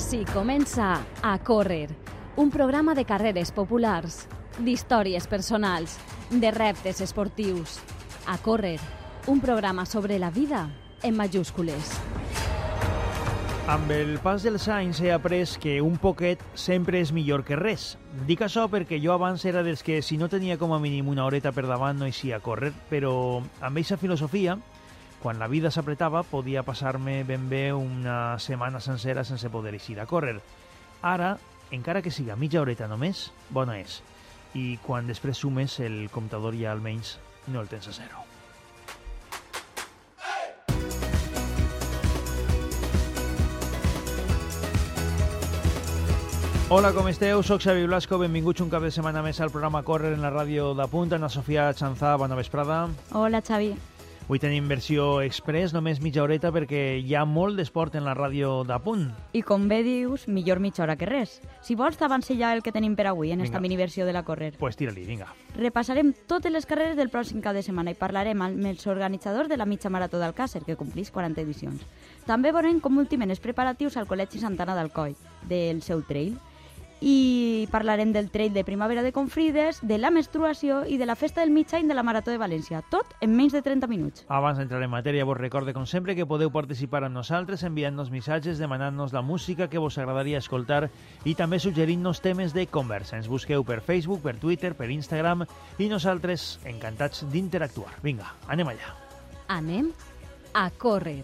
Així 0.00 0.22
comença 0.32 1.02
A 1.20 1.34
Córrer, 1.44 1.90
un 2.40 2.48
programa 2.48 2.94
de 2.96 3.02
carreres 3.04 3.50
populars, 3.52 4.22
d'històries 4.56 5.26
personals, 5.28 5.98
de 6.32 6.48
reptes 6.56 7.02
esportius. 7.04 7.74
A 8.24 8.38
Córrer, 8.40 8.78
un 9.28 9.44
programa 9.44 9.84
sobre 9.84 10.16
la 10.18 10.30
vida 10.32 10.62
en 11.02 11.18
majúscules. 11.20 11.92
Amb 13.68 13.92
el 13.92 14.16
pas 14.24 14.40
dels 14.40 14.70
anys 14.72 15.02
he 15.04 15.12
après 15.12 15.58
que 15.60 15.76
un 15.84 16.00
poquet 16.00 16.40
sempre 16.56 17.04
és 17.04 17.12
millor 17.12 17.44
que 17.44 17.60
res. 17.60 17.98
Dic 18.24 18.40
això 18.48 18.70
perquè 18.72 19.02
jo 19.04 19.12
abans 19.12 19.44
era 19.44 19.60
dels 19.62 19.84
que 19.84 20.00
si 20.00 20.16
no 20.16 20.32
tenia 20.32 20.56
com 20.56 20.72
a 20.72 20.80
mínim 20.80 21.12
una 21.12 21.28
horeta 21.28 21.52
per 21.52 21.68
davant 21.68 22.00
no 22.00 22.08
eixia 22.08 22.40
a 22.40 22.44
córrer, 22.48 22.72
però 22.88 23.12
amb 23.60 23.76
aquesta 23.76 24.00
filosofia, 24.00 24.56
quan 25.22 25.38
la 25.38 25.48
vida 25.48 25.70
s'apretava, 25.70 26.22
podia 26.24 26.64
passar-me 26.64 27.20
ben 27.28 27.48
bé 27.50 27.72
una 27.76 28.38
setmana 28.40 28.80
sencera 28.80 29.24
sense 29.24 29.50
poder 29.52 29.74
eixir 29.76 30.00
a 30.00 30.06
córrer. 30.08 30.38
Ara, 31.02 31.36
encara 31.70 32.02
que 32.02 32.10
siga 32.10 32.38
mitja 32.40 32.62
horeta 32.62 32.88
només, 32.88 33.28
bona 33.50 33.78
és. 33.80 34.00
I 34.56 34.80
quan 34.82 35.06
després 35.06 35.38
sumes, 35.44 35.78
el 35.84 36.08
comptador 36.10 36.56
ja 36.56 36.72
almenys 36.72 37.18
no 37.46 37.60
el 37.60 37.68
tens 37.68 37.88
a 37.88 37.92
zero. 37.92 38.24
Hola, 46.70 46.92
com 46.94 47.08
esteu? 47.10 47.42
Soc 47.42 47.64
Xavi 47.64 47.88
Blasco, 47.90 48.16
benvinguts 48.16 48.62
un 48.62 48.68
cap 48.70 48.84
de 48.86 48.92
setmana 48.94 49.24
més 49.26 49.40
al 49.42 49.50
programa 49.50 49.82
Córrer 49.82 50.14
en 50.14 50.22
la 50.22 50.30
ràdio 50.30 50.70
de 50.78 50.86
Punta, 50.86 51.18
Ana 51.18 51.28
Sofia 51.28 51.72
Chanzà, 51.74 52.14
bona 52.16 52.38
vesprada. 52.38 52.84
Hola, 53.10 53.42
Xavi. 53.42 53.74
Avui 54.30 54.38
tenim 54.38 54.68
versió 54.70 55.04
express, 55.26 55.72
només 55.74 55.98
mitja 55.98 56.22
horeta, 56.22 56.52
perquè 56.54 57.00
hi 57.02 57.16
ha 57.18 57.24
molt 57.26 57.58
d'esport 57.58 57.96
en 57.98 58.04
la 58.06 58.12
ràdio 58.14 58.60
de 58.62 58.76
Punt. 58.78 59.08
I 59.34 59.40
com 59.42 59.64
bé 59.66 59.80
dius, 59.82 60.28
millor 60.30 60.60
mitja 60.62 60.84
hora 60.84 60.94
que 60.94 61.08
res. 61.10 61.32
Si 61.66 61.74
vols, 61.74 61.98
t'avancé 61.98 62.36
ja 62.38 62.52
el 62.54 62.62
que 62.62 62.70
tenim 62.70 62.94
per 62.94 63.08
avui 63.10 63.32
en 63.32 63.40
Vinga. 63.40 63.48
esta 63.48 63.58
miniversió 63.58 64.06
de 64.06 64.12
la 64.14 64.22
Correr. 64.22 64.52
Pues 64.60 64.78
tira-li, 64.78 65.02
vinga. 65.02 65.32
Repassarem 65.56 66.12
totes 66.30 66.52
les 66.52 66.64
carreres 66.64 66.94
del 66.94 67.10
pròxim 67.10 67.40
cap 67.42 67.58
de 67.58 67.64
setmana 67.66 67.90
i 67.90 67.98
parlarem 67.98 68.38
amb 68.46 68.70
els 68.70 68.86
organitzadors 68.86 69.48
de 69.50 69.56
la 69.56 69.66
mitja 69.66 69.90
marató 69.90 70.22
d'Alcàsser, 70.22 70.62
que 70.62 70.78
complís 70.78 71.10
40 71.10 71.42
edicions. 71.42 71.82
També 72.24 72.52
veurem 72.52 72.78
com 72.78 73.02
ultimen 73.02 73.34
els 73.34 73.42
preparatius 73.42 73.96
al 73.96 74.06
Col·legi 74.06 74.38
Santana 74.38 74.78
d'Alcoi, 74.78 75.16
del 75.48 75.82
seu 75.82 76.06
trail. 76.06 76.38
I 77.00 77.66
parlarem 77.72 78.12
del 78.12 78.30
trail 78.30 78.52
de 78.52 78.64
primavera 78.64 79.02
de 79.02 79.12
Confrides, 79.12 79.80
de 79.80 79.96
la 79.96 80.10
menstruació 80.10 80.82
i 80.84 80.98
de 81.00 81.06
la 81.08 81.16
festa 81.16 81.40
del 81.40 81.50
mig 81.50 81.72
any 81.72 81.88
de 81.88 81.94
la 81.96 82.02
Marató 82.04 82.30
de 82.30 82.38
València. 82.38 82.82
Tot 82.92 83.14
en 83.24 83.32
menys 83.36 83.54
de 83.56 83.62
30 83.64 83.88
minuts. 83.88 84.26
Abans 84.28 84.60
d'entrar 84.60 84.82
en 84.84 84.92
matèria, 84.92 85.24
vos 85.24 85.38
recorde, 85.38 85.72
com 85.72 85.86
sempre, 85.88 86.14
que 86.14 86.28
podeu 86.28 86.52
participar 86.52 87.02
amb 87.06 87.16
nosaltres 87.16 87.64
enviant-nos 87.64 88.12
missatges, 88.12 88.60
demanant-nos 88.60 89.14
la 89.16 89.22
música 89.22 89.70
que 89.72 89.80
vos 89.80 89.96
agradaria 89.96 90.38
escoltar 90.38 90.90
i 91.24 91.34
també 91.34 91.58
suggerint-nos 91.58 92.20
temes 92.20 92.52
de 92.52 92.66
conversa. 92.66 93.16
Ens 93.16 93.28
busqueu 93.32 93.64
per 93.64 93.80
Facebook, 93.80 94.20
per 94.20 94.36
Twitter, 94.36 94.74
per 94.76 94.90
Instagram 94.92 95.46
i 95.78 95.88
nosaltres 95.88 96.58
encantats 96.68 97.24
d'interactuar. 97.32 97.96
Vinga, 98.04 98.34
anem 98.48 98.74
allà. 98.74 98.94
Anem 99.48 99.90
a 100.52 100.68
córrer. 100.70 101.22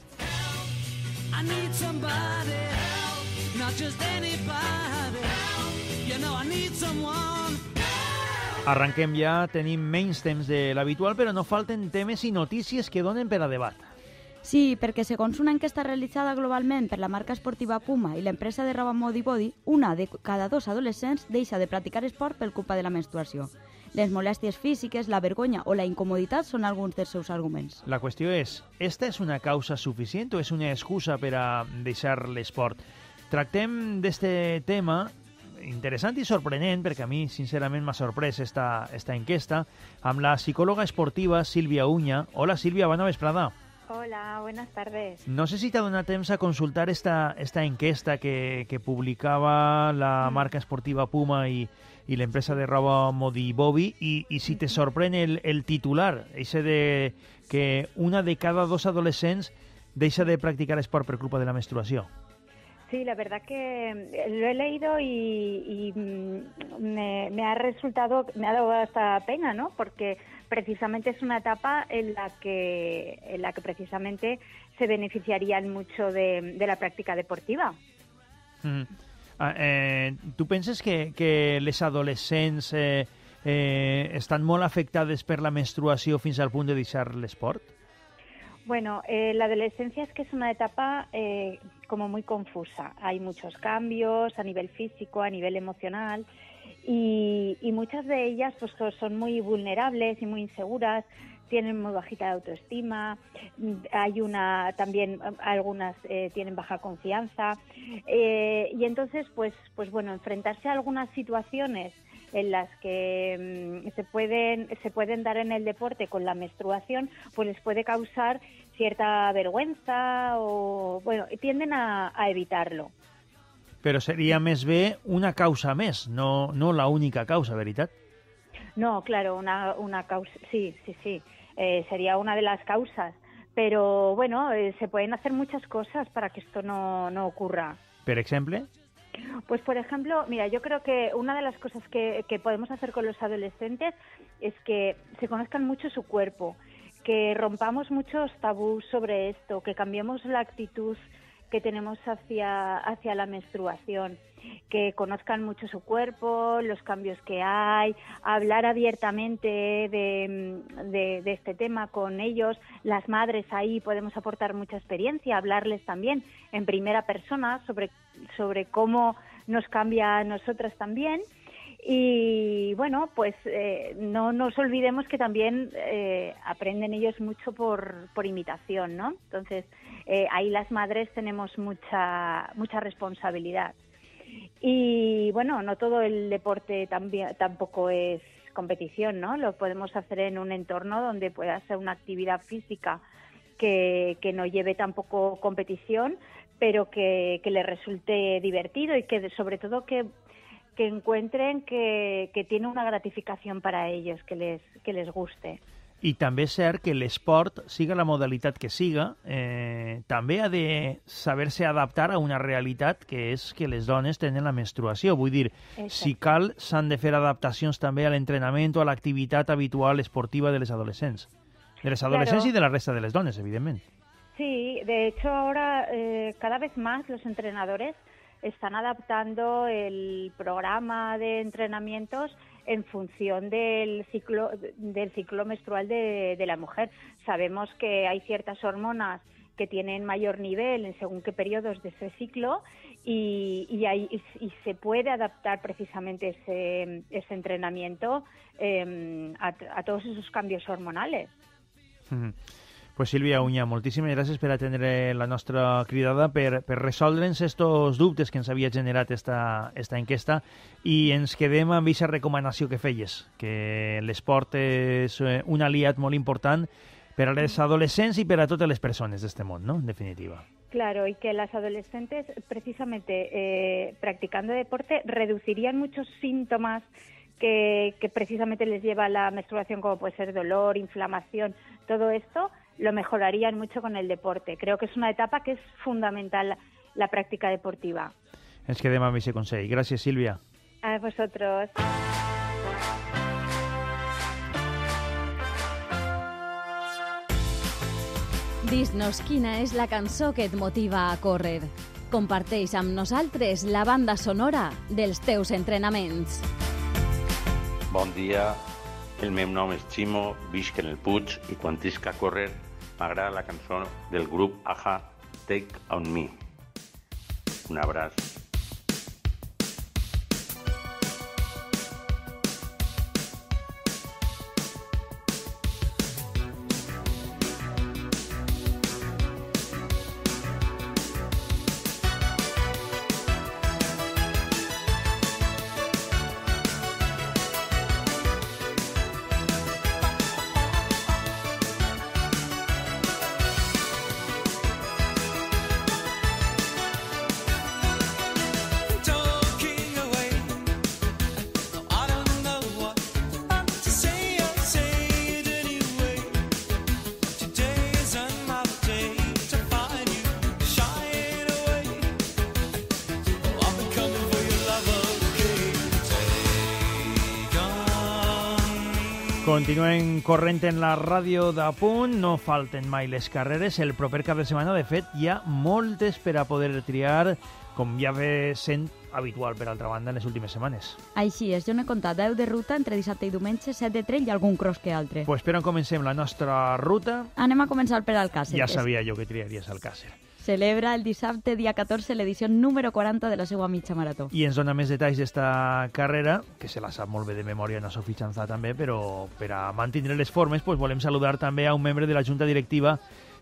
I 1.36 1.42
need 1.42 1.74
somebody 1.74 2.56
help, 2.72 3.58
not 3.58 3.74
just 3.76 4.00
anybody. 4.00 4.95
You 6.16 6.22
know 6.22 6.34
I 6.40 6.48
need 6.48 6.72
someone. 6.72 7.58
Arrenquem 8.64 9.12
ja, 9.18 9.44
tenim 9.52 9.82
menys 9.92 10.22
temps 10.24 10.46
de 10.48 10.72
l'habitual, 10.72 11.12
però 11.12 11.34
no 11.36 11.42
falten 11.44 11.90
temes 11.92 12.22
i 12.24 12.30
notícies 12.32 12.88
que 12.88 13.02
donen 13.04 13.28
per 13.28 13.42
a 13.44 13.48
debat. 13.52 13.76
Sí, 14.40 14.78
perquè 14.80 15.04
segons 15.04 15.42
una 15.44 15.52
enquesta 15.52 15.84
realitzada 15.84 16.32
globalment 16.38 16.88
per 16.88 16.96
la 17.02 17.10
marca 17.12 17.34
esportiva 17.36 17.82
Puma 17.84 18.14
i 18.16 18.22
l'empresa 18.24 18.64
de 18.64 18.72
roba 18.72 18.94
Modi 18.96 19.20
Body, 19.26 19.50
una 19.66 19.90
de 19.94 20.06
cada 20.22 20.48
dos 20.48 20.68
adolescents 20.72 21.26
deixa 21.28 21.60
de 21.60 21.68
practicar 21.68 22.02
esport 22.08 22.40
per 22.40 22.48
culpa 22.56 22.80
de 22.80 22.86
la 22.86 22.94
menstruació. 22.94 23.50
Les 23.92 24.08
molèsties 24.08 24.56
físiques, 24.56 25.12
la 25.12 25.20
vergonya 25.20 25.66
o 25.66 25.76
la 25.76 25.84
incomoditat 25.84 26.48
són 26.48 26.64
alguns 26.64 26.96
dels 26.96 27.12
seus 27.12 27.28
arguments. 27.28 27.82
La 27.84 28.00
qüestió 28.00 28.32
és, 28.32 28.62
esta 28.80 29.12
és 29.12 29.20
una 29.20 29.36
causa 29.44 29.76
suficient 29.76 30.32
o 30.32 30.40
és 30.40 30.54
una 30.54 30.72
excusa 30.72 31.20
per 31.20 31.34
a 31.36 31.46
deixar 31.84 32.22
l'esport? 32.30 32.80
Tractem 33.28 34.00
d'este 34.00 34.64
tema 34.64 35.02
interessant 35.66 36.16
i 36.18 36.24
sorprenent, 36.24 36.82
perquè 36.84 37.04
a 37.04 37.10
mi, 37.10 37.26
sincerament, 37.28 37.84
m'ha 37.84 37.94
sorprès 37.96 38.40
esta, 38.40 38.86
esta 38.96 39.14
enquesta, 39.18 39.64
amb 40.02 40.22
la 40.24 40.36
psicòloga 40.38 40.86
esportiva 40.86 41.44
Sílvia 41.44 41.86
Uña. 41.86 42.24
Hola, 42.34 42.56
Sílvia, 42.56 42.86
bona 42.86 43.04
vesprada. 43.04 43.50
Hola, 43.88 44.40
buenas 44.40 44.68
tardes. 44.70 45.28
No 45.28 45.46
sé 45.46 45.58
si 45.58 45.70
t'ha 45.70 45.82
donat 45.84 46.08
temps 46.10 46.30
a 46.34 46.38
consultar 46.42 46.90
esta, 46.90 47.36
esta 47.38 47.62
enquesta 47.62 48.18
que, 48.18 48.66
que 48.68 48.80
publicava 48.80 49.92
la 49.92 50.28
marca 50.34 50.58
esportiva 50.58 51.06
Puma 51.06 51.44
i, 51.48 51.68
i 52.08 52.18
l'empresa 52.18 52.56
de 52.58 52.66
roba 52.66 53.12
Modi 53.12 53.52
Bobby 53.52 53.92
i, 54.00 54.14
i 54.28 54.40
si 54.42 54.56
te 54.58 54.66
sorprèn 54.66 55.14
el, 55.14 55.38
el 55.44 55.62
titular, 55.64 56.26
ese 56.34 56.62
de 56.66 56.80
que 57.48 57.88
una 57.94 58.22
de 58.22 58.34
cada 58.36 58.66
dos 58.66 58.86
adolescents 58.86 59.52
deixa 59.94 60.24
de 60.24 60.38
practicar 60.38 60.78
esport 60.82 61.06
per 61.06 61.18
culpa 61.18 61.38
de 61.38 61.46
la 61.46 61.54
menstruació. 61.54 62.08
Sí, 62.90 63.02
la 63.02 63.16
verdad 63.16 63.42
que 63.42 63.90
eh, 63.90 64.26
lo 64.28 64.46
he 64.46 64.54
leído 64.54 65.00
y, 65.00 65.92
mm, 65.94 66.78
me, 66.78 67.44
ha 67.44 67.54
resultado, 67.56 68.26
me 68.36 68.46
ha 68.46 68.52
dado 68.52 68.70
hasta 68.70 69.18
pena, 69.26 69.54
¿no? 69.54 69.72
Porque 69.76 70.18
precisamente 70.48 71.10
es 71.10 71.20
una 71.20 71.38
etapa 71.38 71.84
en 71.88 72.14
la 72.14 72.30
que, 72.40 73.18
en 73.26 73.42
la 73.42 73.52
que 73.52 73.60
precisamente 73.60 74.38
se 74.78 74.86
beneficiarían 74.86 75.68
mucho 75.68 76.12
de, 76.12 76.54
la 76.58 76.76
práctica 76.76 77.16
deportiva. 77.16 77.74
Mm. 78.62 78.82
Ah, 79.38 79.54
eh, 79.58 80.14
tu 80.36 80.46
penses 80.46 80.80
que, 80.80 81.12
que 81.14 81.58
les 81.60 81.82
adolescents 81.82 82.72
eh, 82.72 83.06
eh, 83.44 84.10
estan 84.16 84.42
molt 84.42 84.64
afectades 84.64 85.24
la 85.40 85.50
menstruació 85.50 86.18
fins 86.18 86.40
al 86.40 86.50
punt 86.50 86.66
de 86.66 86.74
deixar 86.74 87.14
l'esport? 87.14 87.75
Bueno, 88.66 89.02
eh, 89.06 89.32
la 89.34 89.44
adolescencia 89.44 90.02
es 90.02 90.12
que 90.12 90.22
es 90.22 90.32
una 90.32 90.50
etapa 90.50 91.08
eh, 91.12 91.60
como 91.86 92.08
muy 92.08 92.24
confusa. 92.24 92.94
Hay 93.00 93.20
muchos 93.20 93.56
cambios 93.58 94.36
a 94.38 94.42
nivel 94.42 94.68
físico, 94.70 95.22
a 95.22 95.30
nivel 95.30 95.54
emocional 95.56 96.26
y, 96.84 97.56
y 97.60 97.70
muchas 97.72 98.04
de 98.06 98.24
ellas 98.26 98.52
pues 98.58 98.72
so- 98.76 98.90
son 98.92 99.16
muy 99.16 99.40
vulnerables 99.40 100.20
y 100.20 100.26
muy 100.26 100.42
inseguras, 100.42 101.04
tienen 101.48 101.80
muy 101.80 101.92
bajita 101.92 102.32
autoestima, 102.32 103.16
hay 103.92 104.20
una 104.20 104.74
también 104.76 105.20
algunas 105.38 105.94
eh, 106.08 106.32
tienen 106.34 106.56
baja 106.56 106.78
confianza 106.78 107.56
eh, 108.08 108.68
y 108.76 108.84
entonces 108.84 109.28
pues 109.36 109.54
pues 109.76 109.88
bueno 109.92 110.12
enfrentarse 110.12 110.68
a 110.68 110.72
algunas 110.72 111.08
situaciones 111.10 111.92
en 112.32 112.50
las 112.50 112.68
que 112.80 113.82
mm, 113.86 113.94
se 113.94 114.04
pueden 114.04 114.68
se 114.82 114.90
pueden 114.90 115.22
dar 115.22 115.36
en 115.36 115.52
el 115.52 115.64
deporte 115.64 116.08
con 116.08 116.24
la 116.24 116.34
menstruación 116.34 117.10
pues 117.34 117.48
les 117.48 117.60
puede 117.60 117.84
causar 117.84 118.40
cierta 118.76 119.30
vergüenza 119.32 120.34
o 120.38 121.00
bueno 121.04 121.26
tienden 121.40 121.72
a, 121.72 122.12
a 122.14 122.30
evitarlo 122.30 122.90
Però 123.86 124.00
seria 124.02 124.40
més 124.42 124.64
bé 124.66 124.96
una 125.04 125.30
causa 125.32 125.70
més, 125.78 126.08
no, 126.10 126.50
no 126.52 126.72
la 126.74 126.88
única 126.90 127.22
causa, 127.24 127.54
veritat? 127.54 127.90
no 128.74 129.02
claro 129.04 129.36
una 129.36 129.74
una 129.78 130.02
causa 130.06 130.32
sí 130.50 130.74
sí 130.84 130.96
sí 131.02 131.22
eh, 131.56 131.86
sería 131.88 132.18
una 132.18 132.34
de 132.34 132.42
las 132.42 132.60
causas 132.64 133.14
pero 133.54 134.14
bueno 134.16 134.52
eh, 134.52 134.74
se 134.78 134.88
pueden 134.88 135.14
hacer 135.14 135.32
muchas 135.32 135.62
cosas 135.68 136.08
para 136.10 136.30
que 136.30 136.40
esto 136.40 136.62
no 136.62 137.10
no 137.10 137.26
ocurra 137.26 137.76
Per 138.04 138.18
exemple? 138.18 138.64
Pues, 139.46 139.60
por 139.62 139.76
ejemplo, 139.76 140.24
mira, 140.28 140.46
yo 140.48 140.60
creo 140.62 140.82
que 140.82 141.10
una 141.14 141.34
de 141.34 141.42
las 141.42 141.56
cosas 141.58 141.82
que, 141.88 142.24
que 142.28 142.38
podemos 142.38 142.70
hacer 142.70 142.92
con 142.92 143.06
los 143.06 143.20
adolescentes 143.22 143.94
es 144.40 144.54
que 144.64 144.96
se 145.20 145.28
conozcan 145.28 145.64
mucho 145.64 145.88
su 145.90 146.02
cuerpo, 146.02 146.56
que 147.04 147.34
rompamos 147.34 147.90
muchos 147.90 148.32
tabús 148.40 148.84
sobre 148.86 149.30
esto, 149.30 149.60
que 149.62 149.74
cambiemos 149.74 150.24
la 150.24 150.40
actitud 150.40 150.96
que 151.50 151.60
tenemos 151.60 151.98
hacia, 152.06 152.78
hacia 152.78 153.14
la 153.14 153.26
menstruación, 153.26 154.18
que 154.68 154.92
conozcan 154.92 155.42
mucho 155.44 155.66
su 155.68 155.80
cuerpo, 155.80 156.60
los 156.62 156.80
cambios 156.82 157.20
que 157.22 157.42
hay, 157.42 157.94
hablar 158.22 158.64
abiertamente 158.66 159.48
de, 159.48 160.60
de- 161.22 161.32
este 161.32 161.54
tema 161.54 161.88
con 161.88 162.20
ellos. 162.20 162.58
Las 162.84 163.08
madres 163.08 163.46
ahí 163.50 163.80
podemos 163.80 164.16
aportar 164.16 164.54
mucha 164.54 164.76
experiencia, 164.76 165.36
hablarles 165.36 165.84
también 165.84 166.22
en 166.52 166.64
primera 166.66 167.02
persona 167.02 167.60
sobre, 167.66 167.90
sobre 168.36 168.66
cómo 168.66 169.16
nos 169.46 169.66
cambia 169.68 170.18
a 170.18 170.24
nosotras 170.24 170.74
también. 170.76 171.20
Y 171.88 172.74
bueno, 172.74 173.10
pues 173.14 173.36
eh, 173.44 173.94
no 173.96 174.32
nos 174.32 174.58
olvidemos 174.58 175.06
que 175.06 175.18
también 175.18 175.70
eh, 175.72 176.34
aprenden 176.44 176.92
ellos 176.92 177.20
mucho 177.20 177.52
por, 177.52 178.08
por 178.12 178.26
imitación, 178.26 178.96
¿no? 178.96 179.14
Entonces, 179.26 179.64
eh, 180.06 180.26
ahí 180.32 180.50
las 180.50 180.68
madres 180.72 181.08
tenemos 181.14 181.56
mucha, 181.58 182.50
mucha 182.56 182.80
responsabilidad. 182.80 183.72
Y 184.60 185.30
bueno, 185.30 185.62
no 185.62 185.76
todo 185.76 186.00
el 186.00 186.28
deporte 186.28 186.88
también, 186.88 187.36
tampoco 187.38 187.88
es 187.88 188.20
competición, 188.52 189.20
¿no? 189.20 189.36
Lo 189.36 189.52
podemos 189.52 189.94
hacer 189.94 190.18
en 190.18 190.38
un 190.38 190.50
entorno 190.50 191.00
donde 191.00 191.30
pueda 191.30 191.60
ser 191.68 191.76
una 191.76 191.92
actividad 191.92 192.40
física 192.46 192.98
que, 193.58 194.18
que 194.20 194.32
no 194.32 194.44
lleve 194.44 194.74
tampoco 194.74 195.38
competición, 195.40 196.16
pero 196.58 196.90
que, 196.90 197.40
que 197.44 197.50
les 197.52 197.64
resulte 197.64 198.40
divertido 198.40 198.96
y 198.96 199.04
que 199.04 199.30
sobre 199.30 199.58
todo 199.58 199.84
que, 199.84 200.04
que 200.76 200.86
encuentren 200.86 201.62
que, 201.62 202.30
que 202.34 202.44
tiene 202.44 202.68
una 202.68 202.84
gratificación 202.84 203.60
para 203.60 203.88
ellos, 203.88 204.22
que 204.24 204.36
les, 204.36 204.60
que 204.84 204.92
les 204.92 205.10
guste. 205.10 205.58
I 206.04 206.12
també 206.20 206.44
és 206.44 206.52
cert 206.52 206.82
que 206.84 206.92
l'esport, 206.92 207.62
siga 207.72 207.96
la 207.96 208.04
modalitat 208.04 208.58
que 208.60 208.68
siga, 208.68 209.14
eh, 209.24 210.02
també 210.06 210.42
ha 210.44 210.50
de 210.52 211.00
saber-se 211.08 211.64
adaptar 211.64 212.10
a 212.12 212.18
una 212.20 212.36
realitat 212.38 213.00
que 213.08 213.32
és 213.32 213.54
que 213.56 213.66
les 213.66 213.88
dones 213.88 214.20
tenen 214.20 214.44
la 214.44 214.52
menstruació. 214.52 215.16
Vull 215.16 215.32
dir, 215.32 215.46
si 215.76 215.86
Exacte. 215.86 216.14
cal, 216.20 216.52
s'han 216.60 216.92
de 216.92 217.00
fer 217.00 217.14
adaptacions 217.16 217.80
també 217.80 218.04
a 218.04 218.12
l'entrenament 218.12 218.76
o 218.76 218.84
a 218.84 218.86
l'activitat 218.90 219.48
habitual 219.50 219.98
esportiva 220.04 220.52
de 220.52 220.60
les 220.60 220.70
adolescents. 220.70 221.30
De 221.82 221.90
les 221.90 222.02
adolescents 222.02 222.44
Claro. 222.44 222.52
i 222.52 222.52
de 222.52 222.60
la 222.60 222.68
resta 222.68 222.92
de 222.92 223.00
les 223.00 223.16
dones, 223.16 223.38
evidentment. 223.38 223.80
Sí, 224.36 224.82
de 224.84 225.06
hecho 225.08 225.30
ahora 225.30 225.88
eh, 225.90 226.34
cada 226.38 226.58
vez 226.58 226.76
más 226.76 227.08
los 227.08 227.24
entrenadores 227.24 227.96
están 228.42 228.74
adaptando 228.74 229.66
el 229.66 230.32
programa 230.36 231.18
de 231.18 231.40
entrenamientos 231.40 232.36
en 232.66 232.84
función 232.84 233.48
del 233.50 234.04
ciclo 234.10 234.50
del 234.76 235.10
ciclo 235.12 235.44
menstrual 235.44 235.88
de, 235.88 236.36
la 236.46 236.56
mujer. 236.56 236.90
Sabemos 237.24 237.68
que 237.78 238.06
hay 238.06 238.20
ciertas 238.22 238.62
hormonas 238.64 239.20
que 239.56 239.66
tienen 239.66 240.04
mayor 240.04 240.38
nivel 240.38 240.84
en 240.84 240.98
según 240.98 241.22
qué 241.22 241.32
periodos 241.32 241.82
de 241.82 241.88
ese 241.88 242.10
ciclo 242.18 242.62
y, 243.04 243.66
y, 243.70 243.86
hay- 243.86 244.08
y- 244.40 244.52
se 244.64 244.74
puede 244.74 245.10
adaptar 245.10 245.62
precisamente 245.62 246.28
ese, 246.30 247.02
ese 247.10 247.34
entrenamiento 247.34 248.24
eh, 248.58 249.32
a, 249.40 249.82
todos 249.84 250.04
esos 250.04 250.30
cambios 250.30 250.68
hormonales. 250.68 251.30
Mhm. 252.10 252.34
Pues 252.96 253.10
Sílvia 253.10 253.42
Uña, 253.44 253.66
moltíssimes 253.68 254.14
gràcies 254.14 254.38
per 254.40 254.48
atendre 254.54 255.12
la 255.12 255.26
nostra 255.28 255.84
cridada, 255.84 256.30
per, 256.32 256.62
per 256.64 256.78
estos 256.88 257.98
dubtes 257.98 258.30
que 258.30 258.38
ens 258.40 258.48
havia 258.48 258.70
generat 258.72 259.10
esta, 259.10 259.70
esta 259.76 259.98
enquesta 259.98 260.40
i 260.82 261.12
ens 261.12 261.36
quedem 261.36 261.68
amb 261.68 261.84
aquesta 261.84 262.08
recomanació 262.08 262.70
que 262.70 262.78
feies, 262.80 263.28
que 263.36 264.00
l'esport 264.00 264.56
és 264.56 265.20
eh, 265.20 265.42
un 265.44 265.60
aliat 265.60 265.98
molt 265.98 266.16
important 266.16 266.64
per 267.14 267.28
a 267.28 267.36
les 267.36 267.58
adolescents 267.60 268.16
i 268.16 268.24
per 268.24 268.40
a 268.40 268.48
totes 268.48 268.66
les 268.66 268.80
persones 268.80 269.20
d'este 269.20 269.44
món, 269.44 269.66
no? 269.66 269.76
En 269.76 269.84
definitiva. 269.84 270.40
Claro, 270.70 271.06
y 271.06 271.16
que 271.16 271.34
las 271.34 271.54
adolescentes, 271.54 272.24
precisamente 272.48 273.28
eh, 273.30 273.94
practicando 274.00 274.54
deporte, 274.54 275.02
reducirían 275.04 275.76
muchos 275.76 276.08
síntomas 276.22 276.82
que, 277.38 277.94
que 278.00 278.08
precisamente 278.08 278.64
les 278.64 278.82
lleva 278.82 279.10
la 279.10 279.30
menstruación, 279.30 279.82
como 279.82 279.98
puede 279.98 280.16
ser 280.16 280.32
dolor, 280.32 280.78
inflamación, 280.78 281.54
todo 281.86 282.10
esto, 282.10 282.50
lo 282.78 282.92
mejorarían 282.92 283.58
mucho 283.58 283.80
con 283.80 283.96
el 283.96 284.08
deporte. 284.08 284.56
Creo 284.56 284.78
que 284.78 284.86
es 284.86 284.96
una 284.96 285.10
etapa 285.10 285.42
que 285.42 285.52
es 285.52 285.60
fundamental 285.82 286.56
la 286.94 287.08
práctica 287.08 287.48
deportiva. 287.50 288.12
Ens 288.66 288.82
quedem 288.82 289.02
amb 289.06 289.14
aquest 289.14 289.36
consell. 289.36 289.68
Gràcies, 289.70 290.02
Sílvia. 290.02 290.40
A 290.82 290.96
vosotros. 290.98 291.70
Dis-nos 298.66 299.20
quina 299.22 299.60
és 299.62 299.76
la 299.78 299.86
cançó 299.86 300.32
que 300.34 300.48
et 300.50 300.56
motiva 300.58 301.12
a 301.12 301.20
córrer. 301.22 301.60
Comparteix 302.10 302.74
amb 302.74 302.90
nosaltres 302.96 303.62
la 303.70 303.84
banda 303.86 304.16
sonora 304.18 304.72
dels 304.90 305.22
teus 305.22 305.52
entrenaments. 305.54 306.40
Bon 307.94 308.10
dia, 308.18 308.50
el 309.22 309.30
meu 309.30 309.46
nom 309.46 309.70
és 309.72 309.86
Ximo, 309.94 310.32
visc 310.50 310.82
en 310.82 310.90
el 310.90 310.98
Puig 310.98 311.38
i 311.54 311.54
quan 311.54 311.78
tisc 311.78 312.10
a 312.10 312.14
córrer 312.18 312.50
m'agrada 312.98 313.30
la 313.30 313.44
cançó 313.44 313.82
del 314.10 314.26
grup 314.26 314.54
Aja, 314.64 315.00
Take 315.46 315.68
On 315.90 316.12
Me. 316.12 316.30
Un 317.68 317.78
abraç. 317.78 318.35
Continuem 369.56 370.18
corrent 370.20 370.58
en 370.68 370.82
la 370.82 370.90
ràdio 371.00 371.46
de 371.56 371.64
punt, 371.78 372.18
no 372.20 372.34
falten 372.36 372.84
mai 372.92 373.06
les 373.08 373.30
carreres. 373.32 373.78
El 373.80 373.94
proper 373.96 374.20
cap 374.20 374.36
de 374.36 374.44
setmana, 374.44 374.74
de 374.76 374.82
fet, 374.84 375.06
hi 375.16 375.30
ha 375.32 375.38
moltes 375.48 376.18
per 376.20 376.34
a 376.36 376.42
poder 376.44 376.82
triar, 376.84 377.38
com 377.72 377.94
ja 377.96 378.12
ve 378.12 378.52
sent 378.52 378.84
habitual, 379.16 379.56
per 379.56 379.70
altra 379.72 379.88
banda, 379.88 380.12
en 380.12 380.20
les 380.20 380.28
últimes 380.28 380.52
setmanes. 380.52 380.90
Així 381.16 381.54
és, 381.56 381.64
jo 381.64 381.72
n'he 381.72 381.86
comptat 381.88 382.20
10 382.20 382.36
de 382.36 382.50
ruta 382.50 382.76
entre 382.76 383.00
dissabte 383.00 383.30
i 383.30 383.32
diumenge, 383.32 383.72
7 383.72 383.94
de 383.96 384.04
tren 384.04 384.28
i 384.28 384.34
algun 384.34 384.60
cross 384.60 384.76
que 384.84 384.92
altre. 384.92 385.24
Pues 385.24 385.40
per 385.40 385.56
on 385.56 385.64
comencem 385.64 386.04
la 386.04 386.12
nostra 386.12 386.76
ruta? 386.76 387.22
Anem 387.40 387.64
a 387.64 387.70
començar 387.72 388.04
per 388.04 388.20
Alcàcer. 388.20 388.60
Ja 388.60 388.68
sabia 388.68 389.00
jo 389.08 389.16
que 389.16 389.24
triaries 389.24 389.72
el 389.72 389.80
Càcer. 389.80 390.12
Celebra 390.46 390.94
el 390.94 391.02
dissabte, 391.02 391.56
dia 391.58 391.72
14, 391.74 392.14
l'edició 392.14 392.46
número 392.46 392.92
40 392.92 393.30
de 393.32 393.36
la 393.36 393.46
seva 393.50 393.66
mitja 393.66 393.96
marató. 393.98 394.28
I 394.30 394.44
ens 394.46 394.54
dona 394.54 394.76
més 394.78 394.92
detalls 394.94 395.18
d'esta 395.18 395.46
carrera, 395.90 396.36
que 396.62 396.70
se 396.70 396.78
la 396.78 396.92
sap 396.94 397.10
molt 397.10 397.26
bé 397.26 397.34
de 397.34 397.42
memòria 397.42 397.80
na 397.82 397.90
Sofi 397.90 398.14
Chanzà 398.14 398.46
també, 398.46 398.70
però 398.78 399.26
per 399.40 399.48
a 399.50 399.72
mantenir 399.74 400.14
les 400.14 400.30
formes 400.30 400.62
pues, 400.62 400.78
volem 400.78 401.02
saludar 401.02 401.34
també 401.42 401.66
a 401.66 401.74
un 401.74 401.82
membre 401.82 402.06
de 402.06 402.14
la 402.14 402.22
Junta 402.22 402.46
Directiva 402.46 402.94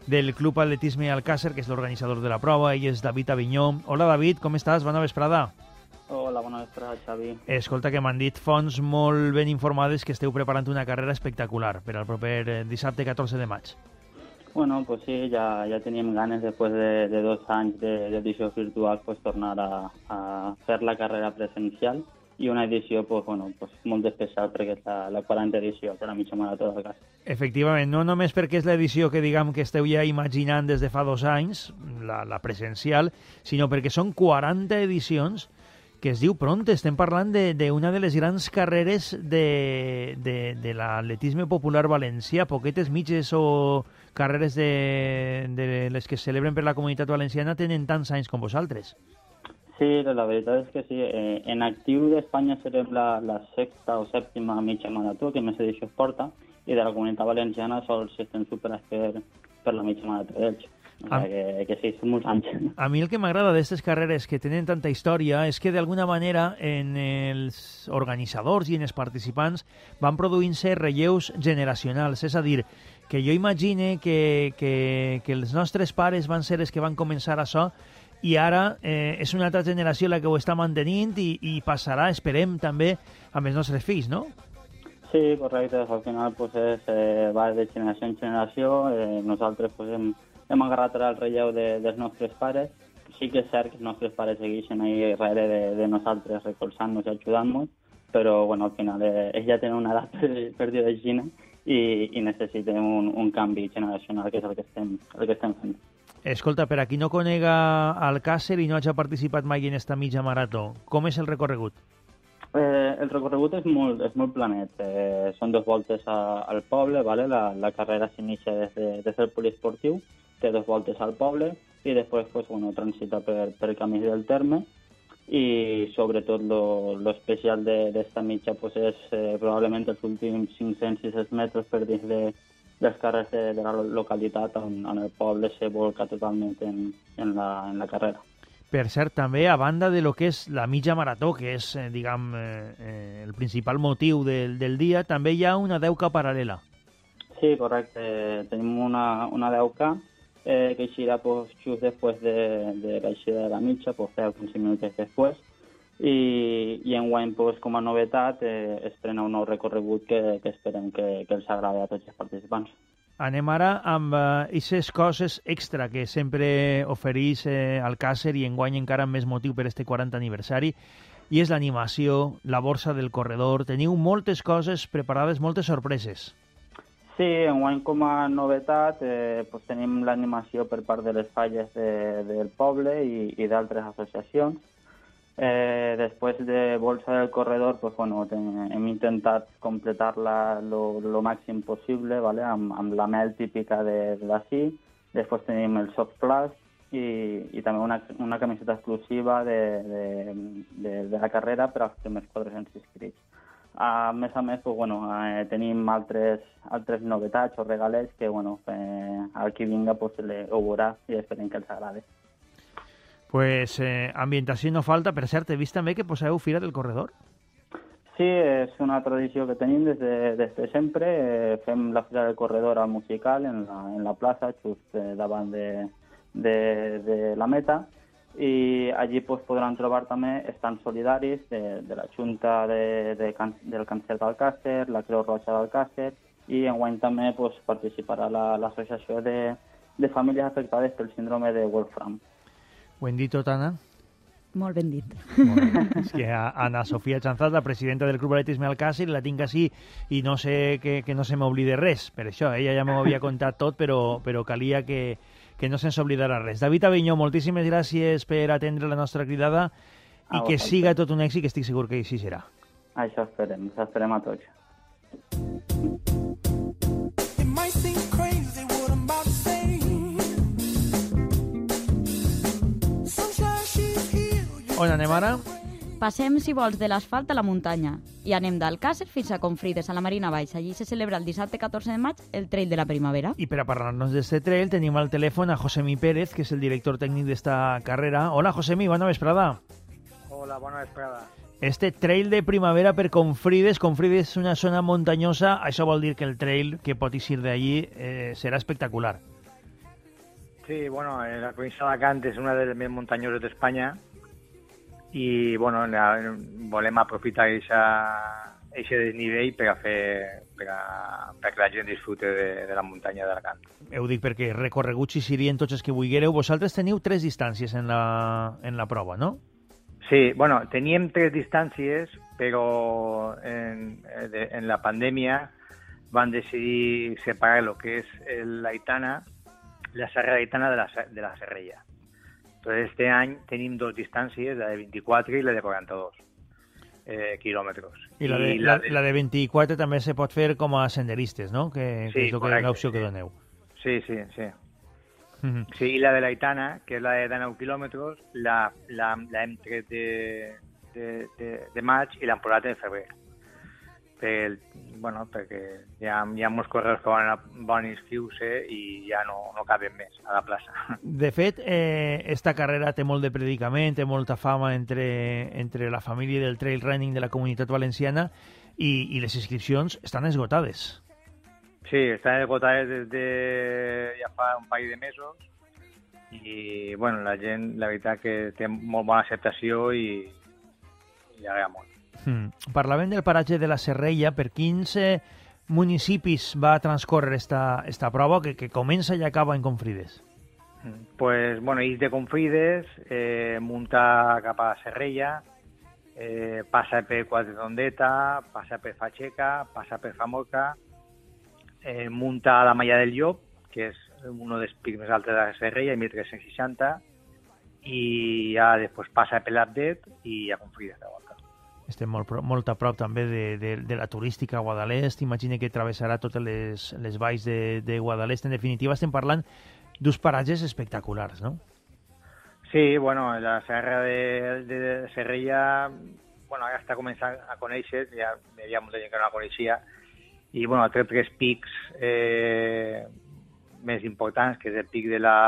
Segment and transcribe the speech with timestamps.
[0.07, 3.69] del Club Atletisme Alcàcer, que és l'organitzador de la prova, ell és David Avinyó.
[3.85, 4.81] Hola David, com estàs?
[4.81, 5.51] Bona vesprada.
[6.09, 7.35] Hola, bona vesprada, Xavi.
[7.53, 11.99] Escolta, que m'han dit fonts molt ben informades que esteu preparant una carrera espectacular per
[11.99, 13.77] al proper eh, dissabte 14 de maig.
[14.55, 19.01] Bueno, pues sí, ya, ya teníem ganes después de, de dos anys de- d'edició virtual
[19.05, 22.05] pues tornar a, a fer la carrera presencial
[22.39, 26.09] i una edició pues, bueno, pues, molt especial perquè és la, la 40 edició per
[26.11, 26.97] a mitja marató del cas.
[27.27, 31.03] Efectivament, no només perquè és l'edició que diguem que esteu ja imaginant des de fa
[31.07, 33.11] dos anys, la, la presencial,
[33.43, 35.49] sinó perquè són 40 edicions
[36.03, 36.63] que es diu pront.
[36.69, 42.45] Estem parlant d'una de, d'una de les grans carreres de, de, de l'atletisme popular valencià,
[42.51, 48.15] poquetes mitges o carreres de, de les que celebren per la comunitat valenciana tenen tants
[48.15, 48.95] anys com vosaltres.
[49.79, 51.01] Sí, la veritat és que sí.
[51.03, 55.91] Eh, en actiu d'Espanya serem la, la sexta o sèptima mitja marató que més edició
[55.99, 56.31] porta
[56.65, 59.21] i de la comunitat valenciana sols estem superats per,
[59.67, 60.71] per la mitja marató d'Elx.
[61.01, 62.71] Sigui que, que sí, són molts anys.
[62.81, 66.55] A mi el que m'agrada d'aquestes carreres que tenen tanta història és que d'alguna manera
[66.59, 69.67] en els organitzadors i en els participants
[70.01, 72.63] van produint-se relleus generacionals, és a dir,
[73.09, 77.37] que jo imagine que, que, que els nostres pares van ser els que van començar
[77.43, 77.69] això
[78.25, 82.09] i ara eh, és una altra generació la que ho està mantenint i, i passarà,
[82.09, 82.95] esperem, també
[83.37, 84.25] amb els nostres fills, no?
[85.13, 85.85] Sí, correcte.
[85.85, 88.71] Al final pues, és, eh, va de generació en generació.
[88.91, 90.09] Eh, nosaltres pues, hem,
[90.49, 92.71] hem agarrat ara el relleu de, dels nostres pares.
[93.19, 97.07] sí que és cert que els nostres pares segueixen ahí darrere de, de nosaltres, recolzant-nos
[97.07, 97.69] i ajudant-nos,
[98.11, 101.79] però bueno, al final eh, ells ja tenen una edat per, per dir així i,
[102.13, 105.77] i necessitem un, un canvi generacional, que és el que estem, el que estem fent.
[106.25, 107.55] Escolta, per a qui no conega
[108.07, 111.75] Alcàsser i no hagi participat mai en esta mitja marató, com és el recorregut?
[112.55, 114.71] Eh, el recorregut és molt, és molt planet.
[114.79, 117.27] Eh, són dos voltes a, al poble, vale?
[117.29, 119.99] la, la carrera s'inicia des, de, des del poliesportiu,
[120.45, 124.63] té dos voltes al poble i després pues, bueno, transita per, per camí del terme
[125.29, 131.33] i sobretot lo, lo especial de- d'esta mitja pues, és eh, probablement els últims 500-600
[131.33, 132.19] metres per dins de,
[132.81, 137.35] dels carrers de, de la localitat on, on el poble se volca totalment en, en,
[137.37, 138.21] la, en la carrera.
[138.75, 141.89] Per cert, també, a banda de lo que és la mitja marató, que és, eh,
[141.95, 146.59] diguem, eh, eh, el principal motiu del, del dia, també hi ha una deuca paral·lela.
[147.39, 148.03] Sí, correcte.
[148.51, 149.93] Tenim una, una 10K
[150.45, 152.37] eh, que eixirà pues, just després de,
[152.83, 155.37] de l'eixida de la mitja, pues, 10-15 minuts després.
[155.99, 160.51] I, i enguany, pues, com a novetat, eh, es prena un nou recorregut que, que
[160.51, 162.75] esperem que, que els agradi a tots els participants.
[163.23, 166.49] Anem ara amb aquestes coses extra que sempre
[166.91, 170.73] oferís eh, Alcàsser i enguany encara amb més motiu per este 40 aniversari,
[171.31, 173.65] i és l'animació, la borsa del corredor.
[173.65, 176.33] Teniu moltes coses preparades, moltes sorpreses.
[177.17, 181.91] Sí, enguany com a novetat eh, pues, tenim l'animació per part de les falles de,
[182.27, 184.57] del poble i, i d'altres associacions.
[185.37, 192.19] Eh, després de Bolsa del Corredor, pues, bueno, ten, hem intentat completar-la lo màxim possible
[192.23, 192.43] ¿vale?
[192.47, 194.65] amb, amb la mel típica de, de d'ací.
[195.15, 196.51] Després tenim el soft plus
[196.91, 197.05] i,
[197.55, 200.05] i també una, una camiseta exclusiva de, de,
[200.83, 203.34] de, de la carrera per als primers 400 inscrits.
[203.75, 208.61] A més a més, pues, bueno, eh, tenim altres, altres novetats o regalets que bueno,
[208.71, 212.05] eh, al qui vinga pues, le, ho veurà i esperem que els agradi.
[213.35, 215.11] Pues eh, ambientació no falta.
[215.11, 217.11] Per cert, he vist també que poseu Fira del Corredor.
[218.15, 221.09] Sí, és una tradició que tenim des de, des de sempre.
[221.11, 225.17] Eh, fem la Fira del Corredor al musical en la, en la plaça, just eh,
[225.19, 225.67] davant de,
[226.33, 226.55] de,
[227.03, 227.81] de la meta.
[228.39, 233.55] I allí pues, podran trobar també estants solidaris de, de la Junta de, de, can-
[233.63, 236.11] del Càncer d'Alcàsser, la Creu Roja d'Alcàsser
[236.49, 239.55] i enguany també pues, participarà la- l'Associació de,
[239.99, 242.19] de Famílies Afectades pel síndrome de Wolfram.
[243.01, 243.75] Ho hem dit tot, Anna?
[244.55, 245.15] Molt ben dit.
[245.39, 245.81] Molt bé.
[246.03, 249.65] És que a Ana Sofia Chanzat, la presidenta del Club Atletisme Alcàsser, la tinc així
[250.15, 252.11] i no sé que, que no se m'oblide res.
[252.15, 255.17] Per això, ella ja m'ho havia contat tot, però, però calia que,
[255.59, 256.61] que no se'ns oblidara res.
[256.61, 259.71] David Avinyó, moltíssimes gràcies per atendre la nostra cridada
[260.35, 262.43] i que siga tot un èxit, que estic segur que així serà.
[262.95, 264.45] Això esperem, això esperem a tots.
[267.39, 269.79] It might seem crazy what I'm about to say.
[273.07, 274.47] Sunshine, she's here.
[274.69, 275.37] You On anem ara?
[276.01, 277.95] Passem, si vols, de l'asfalt a la muntanya
[278.27, 280.59] i anem d'Alcàsser fins a Confrides, a la Marina Baixa.
[280.59, 283.33] Allí se celebra el dissabte 14 de maig el Trail de la Primavera.
[283.39, 286.61] I per a parlar-nos d'este trail tenim al telèfon a Josemi Pérez, que és el
[286.61, 288.33] director tècnic d'esta carrera.
[288.35, 289.61] Hola, Josemi, bona vesprada.
[290.29, 291.23] Hola, bona vesprada.
[291.61, 296.27] Este trail de primavera per Confrides, Confrides és una zona muntanyosa, això vol dir que
[296.27, 299.21] el trail que pot eixir d'allí eh, serà espectacular.
[300.67, 303.95] Sí, bueno, eh, la província d'Alacant és una de les més muntanyoses d'Espanya
[305.15, 305.85] i, bueno,
[306.73, 307.47] volem aprofitar
[308.75, 309.99] aquest desnivell per a fer
[310.59, 310.79] per a,
[311.43, 313.61] perquè la gent disfrute de, de la muntanya d'Alacant.
[313.99, 316.33] Ho dic perquè recorreguts hi serien tots els que vulguereu.
[316.35, 319.37] Vosaltres teniu tres distàncies en la, en la prova, no?
[320.11, 324.03] Sí, bueno, teníem tres distàncies, però en,
[324.35, 325.39] de- en la pandèmia
[326.13, 328.11] van decidir separar el que és
[328.45, 329.23] l'Aitana,
[329.95, 331.84] la Serra Aitana de la, de la Serrella.
[332.65, 336.15] Entonces, este any tenim dos distàncies, la de 24 i la de 42
[337.05, 337.93] eh, quilòmetres.
[338.25, 341.67] I la de, la, la de 24 també se pot fer com a senderistes, no?
[341.71, 343.05] Que, Sí, que és que- correcte, l'opció que sí.
[343.05, 343.31] doneu.
[343.83, 344.49] Sí, sí, sí.
[345.43, 345.67] Mhm.
[345.77, 349.59] Sí, i la de l'Aitana, que és la de 19 quilòmetres, la, la, la hem
[349.61, 350.55] tret de,
[350.95, 353.05] de, de, de maig i l'hem posat en febrer.
[354.25, 354.57] Per,
[355.03, 355.61] bueno, perquè
[356.01, 359.93] hi ha, hi ha molts corredors que volen, volen inscriure-se i ja no, no caben
[359.99, 360.73] més a la plaça.
[361.25, 365.05] De fet, eh, esta carrera té molt de predicament, té molta fama entre,
[365.61, 368.31] entre la família del trail running de la comunitat valenciana
[368.79, 370.87] i, i les inscripcions estan esgotades.
[371.91, 373.27] Sí, estan esgotades des de
[374.23, 375.37] ja fa un parell de mesos
[376.33, 380.25] i bueno, la gent, la veritat que té molt bona acceptació i,
[381.37, 381.93] i agrada molt.
[382.27, 382.73] Mm.
[382.75, 384.35] Parlàvem del paratge de la Serrella.
[384.37, 385.21] Per quins eh,
[385.69, 390.23] municipis va transcórrer esta, esta prova que, que comença i acaba en Confrides?
[391.17, 395.43] Pues, bueno, ir de Confrides, eh, munta cap a Serrella,
[396.15, 400.75] eh, passa per Quatretondeta, passa per Facheca, passa per Famorca,
[401.81, 403.41] eh, munta a la Malla del Llop,
[403.73, 406.93] que és un dels pics més altes de Serrella, 1360,
[407.85, 411.44] i ja després passa per l'Abdet i a Confrides de volta.
[411.89, 415.23] Estem molt, molt a prop també de, de, de la turística a Guadalest.
[415.23, 418.49] Imagina que travessarà totes les, les valls de, de Guadalest.
[418.49, 419.45] En definitiva, estem parlant
[420.01, 421.59] d'uns paratges espectaculars, no?
[422.73, 425.91] Sí, bueno, la serra de, de Serrella,
[426.49, 429.77] bueno, ara està començant a conèixer, ja hi havia molta gent que no la coneixia,
[430.55, 433.05] i bueno, té tres pics eh,
[433.87, 435.39] més importants, que és el pic de la,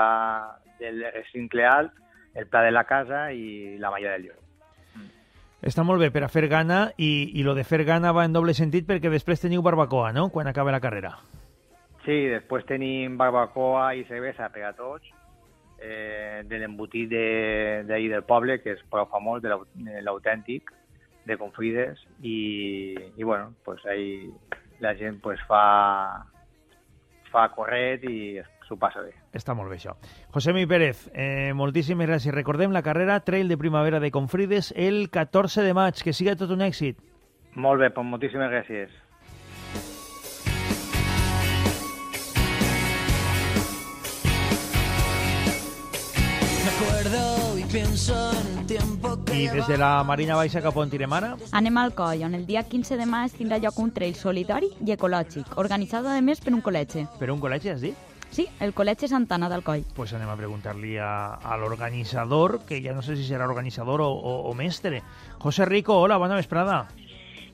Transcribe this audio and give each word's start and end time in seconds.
del 0.79 1.03
recinte 1.17 1.67
alt, 1.67 1.99
el 2.37 2.47
Pla 2.47 2.63
de 2.63 2.73
la 2.75 2.85
Casa 2.87 3.31
i 3.33 3.79
la 3.83 3.91
Malla 3.91 4.15
del 4.15 4.29
Llop. 4.29 4.46
Està 5.67 5.83
molt 5.83 5.99
bé 5.99 6.13
per 6.15 6.23
a 6.23 6.29
fer 6.31 6.45
gana 6.47 6.93
i, 6.97 7.33
i 7.35 7.43
lo 7.43 7.57
de 7.59 7.65
fer 7.67 7.83
gana 7.85 8.13
va 8.15 8.25
en 8.29 8.33
doble 8.37 8.55
sentit 8.55 8.87
perquè 8.87 9.11
després 9.11 9.41
teniu 9.43 9.65
barbacoa, 9.67 10.13
no?, 10.15 10.29
quan 10.31 10.47
acabe 10.47 10.71
la 10.71 10.81
carrera. 10.81 11.17
Sí, 12.05 12.21
després 12.31 12.65
tenim 12.69 13.17
barbacoa 13.19 13.89
i 13.99 14.05
cervesa 14.07 14.47
per 14.55 14.63
a 14.69 14.73
tots, 14.79 15.09
eh, 15.83 16.45
de 16.47 16.59
l'embotit 16.63 17.09
de- 17.11 17.83
d'ahir 17.89 18.13
del 18.13 18.23
poble, 18.23 18.61
que 18.63 18.77
és 18.77 18.85
prou 18.89 19.09
famós, 19.11 19.43
de 19.43 19.49
l'au- 19.51 19.67
de 19.75 20.03
l'autèntic, 20.07 20.71
de 21.27 21.37
Confrides, 21.37 21.99
i, 22.23 22.95
i 23.17 23.25
bueno, 23.25 23.55
pues 23.65 23.85
ahí 23.87 24.31
la 24.79 24.95
gent 24.95 25.19
pues 25.21 25.41
fa, 25.49 26.23
fa 27.33 27.49
corret 27.57 28.05
i 28.07 28.39
s'ho 28.67 28.77
passa 28.77 29.03
bé. 29.05 29.15
Està 29.37 29.55
molt 29.55 29.71
bé, 29.71 29.79
això. 29.79 29.95
Josemi 30.35 30.67
Pérez, 30.67 31.07
eh, 31.15 31.53
moltíssimes 31.55 32.09
gràcies. 32.09 32.35
Recordem 32.35 32.73
la 32.75 32.83
carrera 32.83 33.21
Trail 33.21 33.49
de 33.49 33.59
Primavera 33.59 34.01
de 34.01 34.11
Confrides 34.11 34.73
el 34.77 35.09
14 35.11 35.63
de 35.63 35.75
maig. 35.75 36.03
Que 36.03 36.13
siga 36.13 36.37
tot 36.37 36.51
un 36.51 36.61
èxit. 36.61 36.99
Molt 37.55 37.81
bé, 37.81 37.91
pues 37.91 38.07
moltíssimes 38.07 38.51
gràcies. 38.51 38.91
I 49.37 49.49
des 49.49 49.67
de 49.69 49.77
la 49.77 50.03
Marina 50.05 50.37
Baixa 50.37 50.63
cap 50.63 50.77
on 50.77 50.91
tirem 50.91 51.13
ara? 51.13 51.37
Anem 51.53 51.77
al 51.77 51.95
coll, 51.95 52.25
on 52.25 52.35
el 52.35 52.47
dia 52.47 52.63
15 52.65 52.97
de 52.97 53.07
maig 53.07 53.33
tindrà 53.37 53.59
lloc 53.63 53.79
un 53.79 53.93
trail 53.93 54.15
solitari 54.17 54.71
i 54.85 54.93
ecològic, 54.95 55.57
organitzat 55.61 56.07
a 56.07 56.21
més 56.21 56.41
per 56.41 56.55
un 56.55 56.63
col·legi. 56.65 57.07
Per 57.21 57.31
un 57.31 57.41
col·legi, 57.41 57.73
has 57.75 57.85
dit? 57.85 58.16
Sí, 58.31 58.49
el 58.61 58.75
Col·legi 58.75 59.09
Santana 59.09 59.49
del 59.49 59.63
Coll. 59.65 59.85
Pues 59.97 60.13
anem 60.17 60.29
a 60.29 60.37
preguntar-li 60.37 60.97
a, 61.01 61.39
a 61.41 61.57
l'organitzador, 61.57 62.61
que 62.69 62.83
ja 62.85 62.93
no 62.93 63.03
sé 63.03 63.17
si 63.17 63.25
serà 63.25 63.47
organitzador 63.49 64.03
o, 64.05 64.11
o, 64.13 64.37
o 64.51 64.55
mestre. 64.55 65.03
José 65.41 65.65
Rico, 65.65 65.97
hola, 65.97 66.19
bona 66.21 66.37
vesprada. 66.37 66.85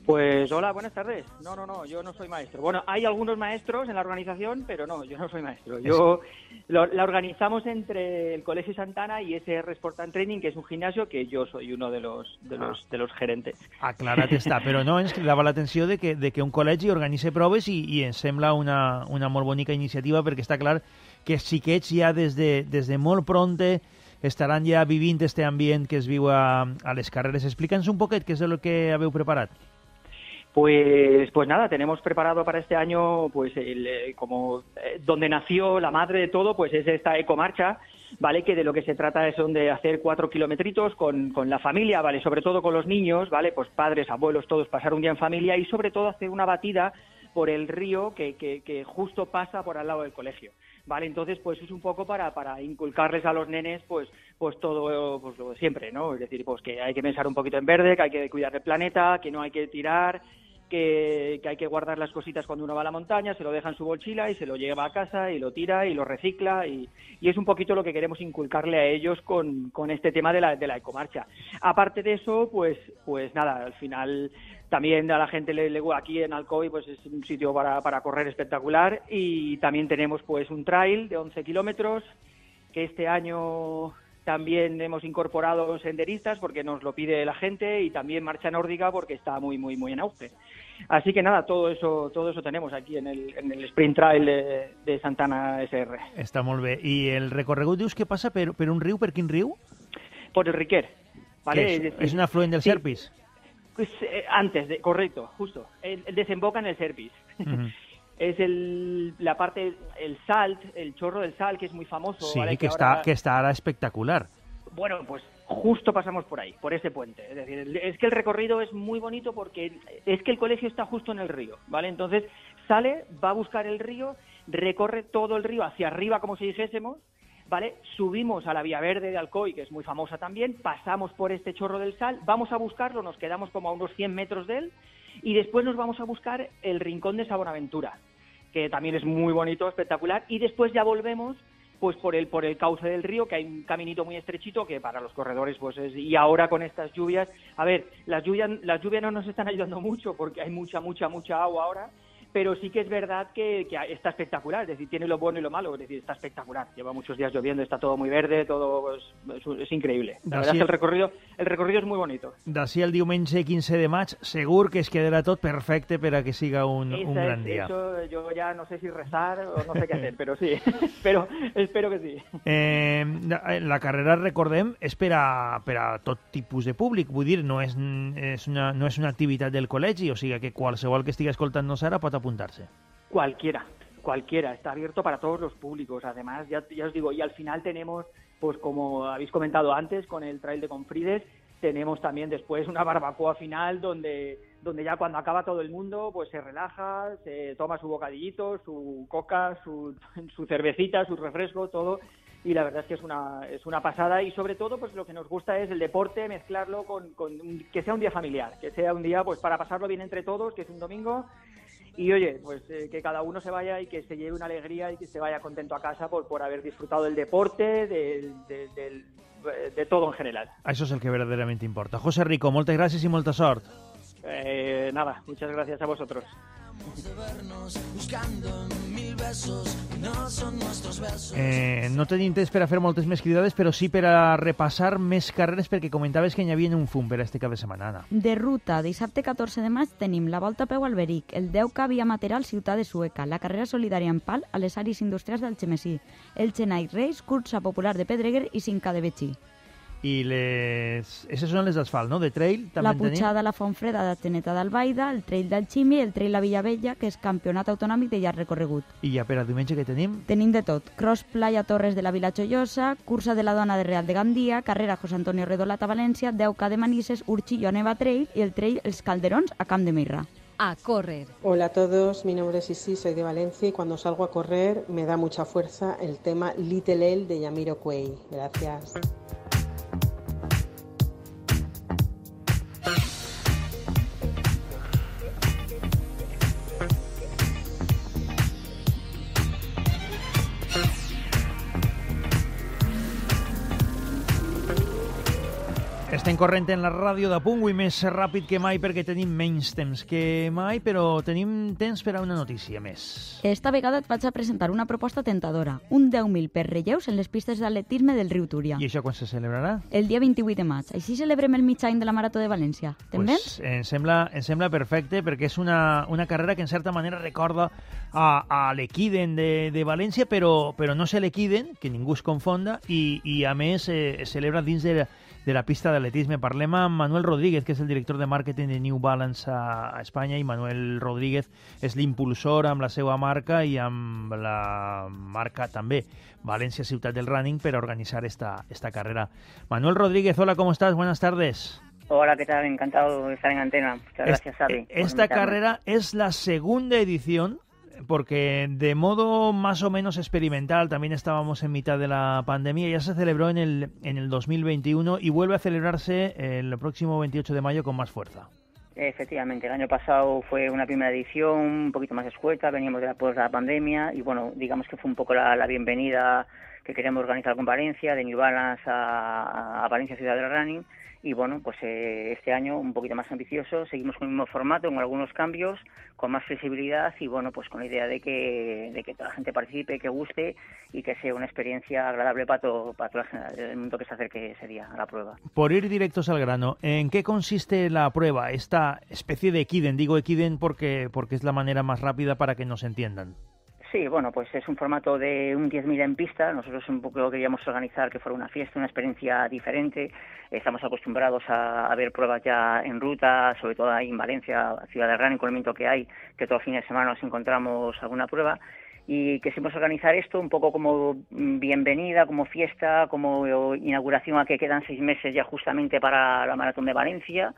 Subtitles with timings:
[0.05, 1.25] Pues hola, buenas tardes.
[1.41, 2.61] No, no, no, yo no soy maestro.
[2.61, 5.79] Bueno, hay algunos maestros en la organización, pero no, yo no soy maestro.
[5.79, 6.19] Yo
[6.67, 10.65] lo- la organizamos entre el Colegio Santana y SR Sport and Training, que es un
[10.65, 13.55] gimnasio que yo soy uno de los de los de los gerentes.
[13.79, 17.69] Aclarat està, però no, ens cridava l'atenció de que, de que un col·legi organitza proves
[17.71, 20.81] i, i ens sembla una, una molt bonica iniciativa perquè està clar
[21.23, 23.79] que els xiquets ja des de, des de molt pronte
[24.21, 27.43] estaran ja vivint este ambient que es viu a, a les carreres.
[27.47, 29.51] Explica'ns un poquet què és el que haveu preparat.
[30.53, 35.79] Pues, pues nada, tenemos preparado para este año, pues el, eh, como eh, donde nació
[35.79, 37.79] la madre de todo, pues es esta ecomarcha,
[38.19, 38.43] ¿vale?
[38.43, 42.03] Que de lo que se trata es de hacer cuatro kilometritos con, con la familia,
[42.03, 42.21] ¿vale?
[42.21, 43.51] Sobre todo con los niños, ¿vale?
[43.51, 46.93] Pues padres, abuelos, todos pasar un día en familia y sobre todo hacer una batida
[47.33, 50.51] por el río que, que, que justo pasa por al lado del colegio.
[50.85, 55.19] Vale, entonces pues es un poco para, para inculcarles a los nenes pues pues todo
[55.19, 56.13] pues lo de siempre, ¿no?
[56.13, 58.53] Es decir, pues que hay que pensar un poquito en verde, que hay que cuidar
[58.55, 60.21] el planeta, que no hay que tirar,
[60.73, 63.69] que, hay que guardar las cositas cuando uno va a la montaña, se lo deja
[63.69, 66.65] en su mochila y se lo lleva a casa y lo tira y lo recicla
[66.65, 66.89] y,
[67.21, 70.55] es un poquito lo que queremos inculcarle a ellos con, con este tema de la,
[70.55, 71.27] de la ecomarcha.
[71.61, 74.31] Aparte de eso, pues, pues nada, al final
[74.69, 78.01] también a la gente le, le- aquí en Alcoy pues es un sitio para, para
[78.01, 82.03] correr espectacular y también tenemos pues un trail de 11 kilómetros
[82.73, 88.23] que este año también hemos incorporado senderistas porque nos lo pide la gente y también
[88.23, 90.31] marcha nórdica porque está muy muy muy en auge.
[90.89, 94.25] Así que nada, todo eso todo eso tenemos aquí en el, en el sprint trail
[94.25, 95.99] de, de Santana SR.
[96.17, 96.79] Està molt bé.
[96.81, 98.97] I el recorregut dius que passa per, per un riu?
[98.97, 99.55] Per quin riu?
[100.33, 101.03] Por el Riquer.
[101.43, 101.75] ¿vale?
[101.75, 102.71] Es decir, és un afluent del sí.
[102.71, 103.11] Serpis?
[103.75, 105.67] Pues, eh, antes, de, correcto, justo.
[105.81, 107.11] El, el desemboca en el Serpis.
[107.37, 107.71] Mhm.
[108.17, 112.25] es el, la parte, el salt, el chorro del sal, que es muy famoso.
[112.25, 112.57] Sí, ¿vale?
[112.57, 114.27] que, ahora- està, que ara espectacular.
[114.75, 117.23] Bueno, pues justo pasamos por ahí, por ese puente.
[117.29, 119.71] Es decir, es que el recorrido es muy bonito porque
[120.05, 121.89] es que el colegio está justo en el río, ¿vale?
[121.89, 122.23] Entonces
[122.67, 124.15] sale, va a buscar el río,
[124.47, 126.97] recorre todo el río hacia arriba, como si dijésemos,
[127.49, 127.75] ¿vale?
[127.97, 131.53] Subimos a la Vía Verde de Alcoy, que es muy famosa también, pasamos por este
[131.53, 134.71] chorro del sal, vamos a buscarlo, nos quedamos como a unos 100 metros de él,
[135.21, 137.97] y después nos vamos a buscar el rincón de Sabonaventura,
[138.51, 141.37] que también es muy bonito, espectacular, y después ya volvemos
[141.79, 144.79] pues por el por el cauce del río que hay un caminito muy estrechito que
[144.79, 148.81] para los corredores pues es y ahora con estas lluvias a ver las lluvias las
[148.81, 151.89] lluvias no nos están ayudando mucho porque hay mucha mucha mucha agua ahora
[152.33, 155.41] pero sí que es verdad que, que está espectacular, es decir, tiene lo bueno y
[155.41, 156.67] lo malo, es decir, está espectacular.
[156.75, 159.03] Lleva muchos días lloviendo, está todo muy verde, todo es,
[159.35, 160.17] es- es increíble.
[160.25, 162.33] La verdad es que el recorrido, el recorrido es muy bonito.
[162.45, 166.33] D'ací al diumenge 15 de maig, segur que es quedarà tot perfecte per a que
[166.33, 167.65] siga un, un Esa gran es- dia.
[167.65, 170.53] eso yo ya no sé si rezar o no sé qué hacer, pero sí,
[171.03, 172.17] pero espero que sí.
[172.45, 177.07] Eh, la- la carrera, recordem, és per a, per a tot tipus de públic.
[177.13, 177.75] Vull dir, no és,
[178.17, 181.83] és una, no és una activitat del col·legi, o sigui que qualsevol que estigui escoltant-nos
[181.83, 182.67] ara pot apuntar-se.
[183.09, 183.65] Cualquiera,
[184.01, 186.05] cualquiera, está abierto para todos los públicos.
[186.05, 188.05] Además, ya, ya os digo, y al final tenemos,
[188.39, 191.23] pues como habéis comentado antes, con el trail de Confrides,
[191.59, 196.29] tenemos también después una barbacoa final donde, donde ya cuando acaba todo el mundo, pues
[196.29, 199.95] se relaja, se toma su bocadillito, su coca, su,
[200.35, 201.99] su cervecita, su refresco, todo.
[202.43, 205.05] Y la verdad es que es una, es una pasada y sobre todo pues lo
[205.05, 207.31] que nos gusta es el deporte, mezclarlo con, con
[207.71, 210.53] que sea un día familiar, que sea un día pues para pasarlo bien entre todos,
[210.53, 211.25] que es un domingo
[211.95, 214.91] y oye, pues eh, que cada uno se vaya y que se lleve una alegría
[214.91, 218.73] y que se vaya contento a casa por, por haber disfrutado del deporte, del- del-
[218.75, 219.05] del-
[219.75, 220.49] de todo en general.
[220.63, 221.99] Això és el que verdaderament importa.
[221.99, 223.65] José Rico, moltes gràcies i molta sort.
[224.23, 226.23] Eh, nada, muchas gracias a vosotros.
[231.35, 234.97] Eh, no tenim temps per a fer moltes més cridades, però sí per a repassar
[234.99, 237.89] més carreres, perquè comentaves que n'hi havia un fum per a este cap de setmana.
[237.89, 238.03] Anna.
[238.09, 241.87] De ruta, dissabte 14 de maig tenim la Volta a peu al Beric, el 10K
[241.89, 245.57] Via Material Ciutat de Sueca, la carrera solidària en pal a les àrees industrials del
[245.57, 245.99] Xemesí,
[246.35, 249.31] el Chennai Race, cursa popular de Pedreguer i 5K de Betxí.
[250.03, 251.11] I les...
[251.31, 252.19] Esses són les d'asfalt, no?
[252.19, 253.43] De trail també La en tenim?
[253.43, 257.07] la Fontfreda de Teneta d'Albaida, el Trail del Ximi i el Trail la Villavella, que
[257.07, 258.83] és campionat autonòmic de llarg recorregut.
[259.01, 260.19] I ja per a diumenge que tenim?
[260.27, 260.91] Tenim de tot.
[260.99, 264.61] Cross Playa Torres de la Vila Chollosa, cursa de la dona de Real de Gandia,
[264.61, 268.53] carrera José Antonio Redolat a València, 10K de Manises, Urchillo a Neva Trail y el
[268.53, 270.25] Trail Els Calderons a Camp de Mirra.
[270.57, 271.27] A córrer.
[271.41, 274.85] Hola a todos, mi nombre es Isi, soy de Valencia y cuando salgo a correr
[274.89, 278.13] me da mucha fuerza el tema Little El de Yamiro Cuey.
[278.29, 278.93] Gracias.
[296.23, 299.73] Estem corrent en la ràdio de punt i més ràpid que mai perquè tenim menys
[299.75, 303.41] temps que mai, però tenim temps per a una notícia més.
[303.43, 307.27] Esta vegada et vaig a presentar una proposta tentadora, un 10.000 per relleus en les
[307.27, 308.77] pistes d'atletisme del riu Túria.
[308.79, 309.73] I això quan se celebrarà?
[309.91, 310.93] El dia 28 de maig.
[310.95, 312.93] Així celebrem el mig any de la Marató de València.
[313.11, 313.57] Te'n vens?
[313.57, 317.19] Pues, em, sembla, em sembla perfecte perquè és una, una carrera que en certa manera
[317.19, 317.67] recorda
[318.13, 322.79] a, a l'Equiden de, de València, però, però no sé l'Equiden, que ningú es confonda,
[322.87, 325.03] i, i a més eh, es celebra dins de,
[325.45, 326.39] de la pista d'atletisme.
[326.39, 330.01] Parlem amb Manuel Rodríguez, que és el director de màrqueting de New Balance a, a
[330.01, 331.49] Espanya, i Manuel Rodríguez
[331.83, 336.03] és l'impulsor amb la seva marca i amb la marca també
[336.43, 339.29] València Ciutat del Running per organitzar esta, esta carrera.
[339.69, 340.93] Manuel Rodríguez, hola, ¿cómo estás?
[340.93, 341.81] Buenas tardes.
[342.09, 342.65] Hola, ¿qué tal?
[342.65, 343.95] Encantado de estar en antena.
[343.95, 344.83] Muchas gracias, Xavi.
[344.83, 347.59] por Esta carrera es la segunda edición,
[348.07, 352.99] porque de modo más o menos experimental, también estábamos en mitad de la pandemia, ya
[352.99, 357.61] se celebró en el, en el 2021 y vuelve a celebrarse el próximo 28 de
[357.61, 358.49] mayo con más fuerza.
[358.95, 363.35] Efectivamente, el año pasado fue una primera edición un poquito más escueta, veníamos de después
[363.35, 366.45] de la pandemia y bueno, digamos que fue un poco la, la bienvenida
[366.83, 370.85] que queríamos organizar con Valencia, de New Balance a, a Valencia Ciudad del Running
[371.23, 374.89] y bueno, pues eh, este año un poquito más ambicioso, seguimos con el mismo formato,
[374.89, 375.79] con algunos cambios,
[376.17, 379.35] con más flexibilidad y bueno, pues con la idea de que, de que toda la
[379.35, 380.57] gente participe, que guste
[380.91, 383.23] y que sea una experiencia agradable para todo, para todo
[383.57, 385.37] el mundo que se acerque ese día a la prueba.
[385.53, 388.51] Por ir directos al grano, ¿en qué consiste la prueba?
[388.51, 392.65] Esta especie de Equiden, digo Equiden porque, porque es la manera más rápida para que
[392.65, 393.35] nos entiendan.
[393.93, 396.51] Sí, bueno, pues es un formato de un 10.000 en pista.
[396.51, 400.11] Nosotros un poco queríamos organizar que fuera una fiesta, una experiencia diferente.
[400.49, 405.15] Estamos acostumbrados a, a ver pruebas ya en ruta, sobre todo ahí en Valencia, ciudad
[405.15, 408.59] de el viento que hay, que todos los fines de semana nos encontramos alguna prueba.
[409.05, 414.81] Y quisimos organizar esto un poco como bienvenida, como fiesta, como inauguración a que quedan
[414.87, 417.53] seis meses ya justamente para la Maratón de Valencia